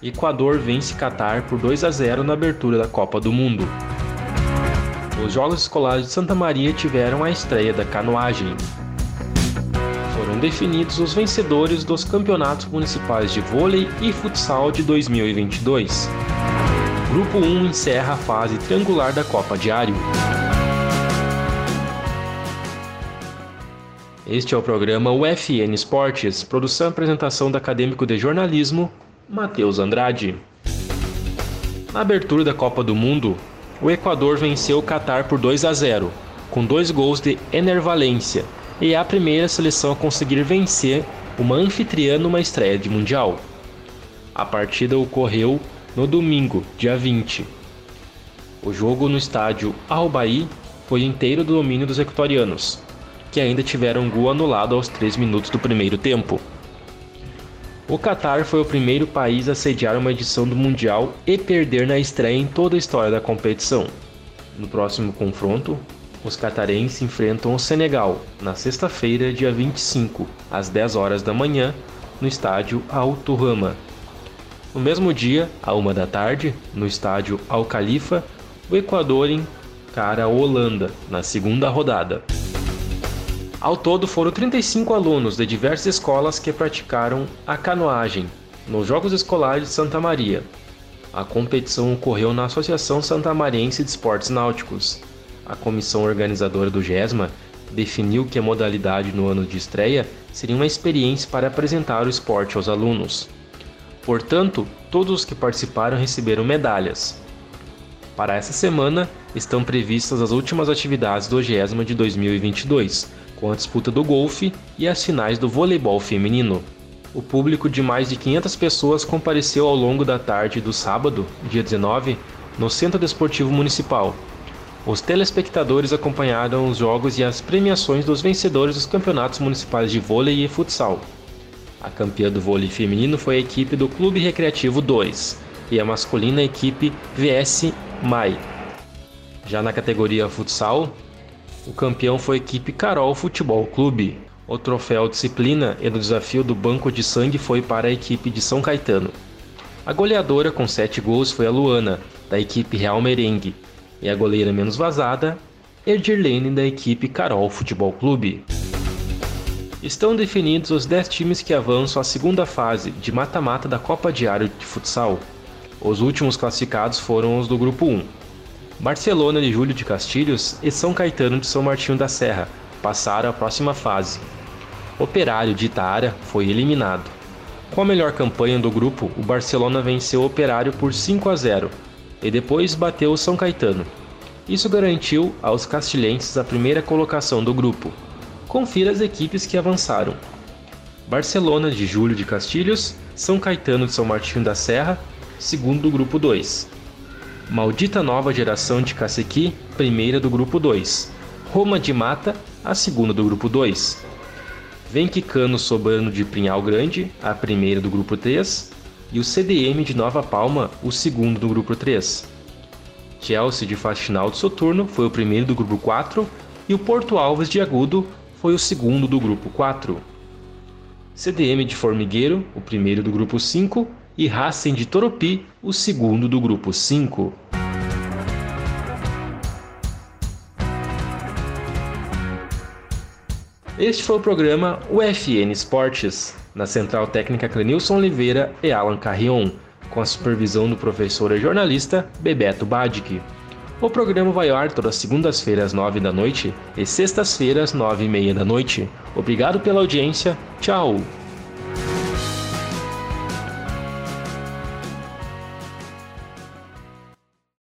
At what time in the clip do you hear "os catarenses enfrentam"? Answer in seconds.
66.22-67.54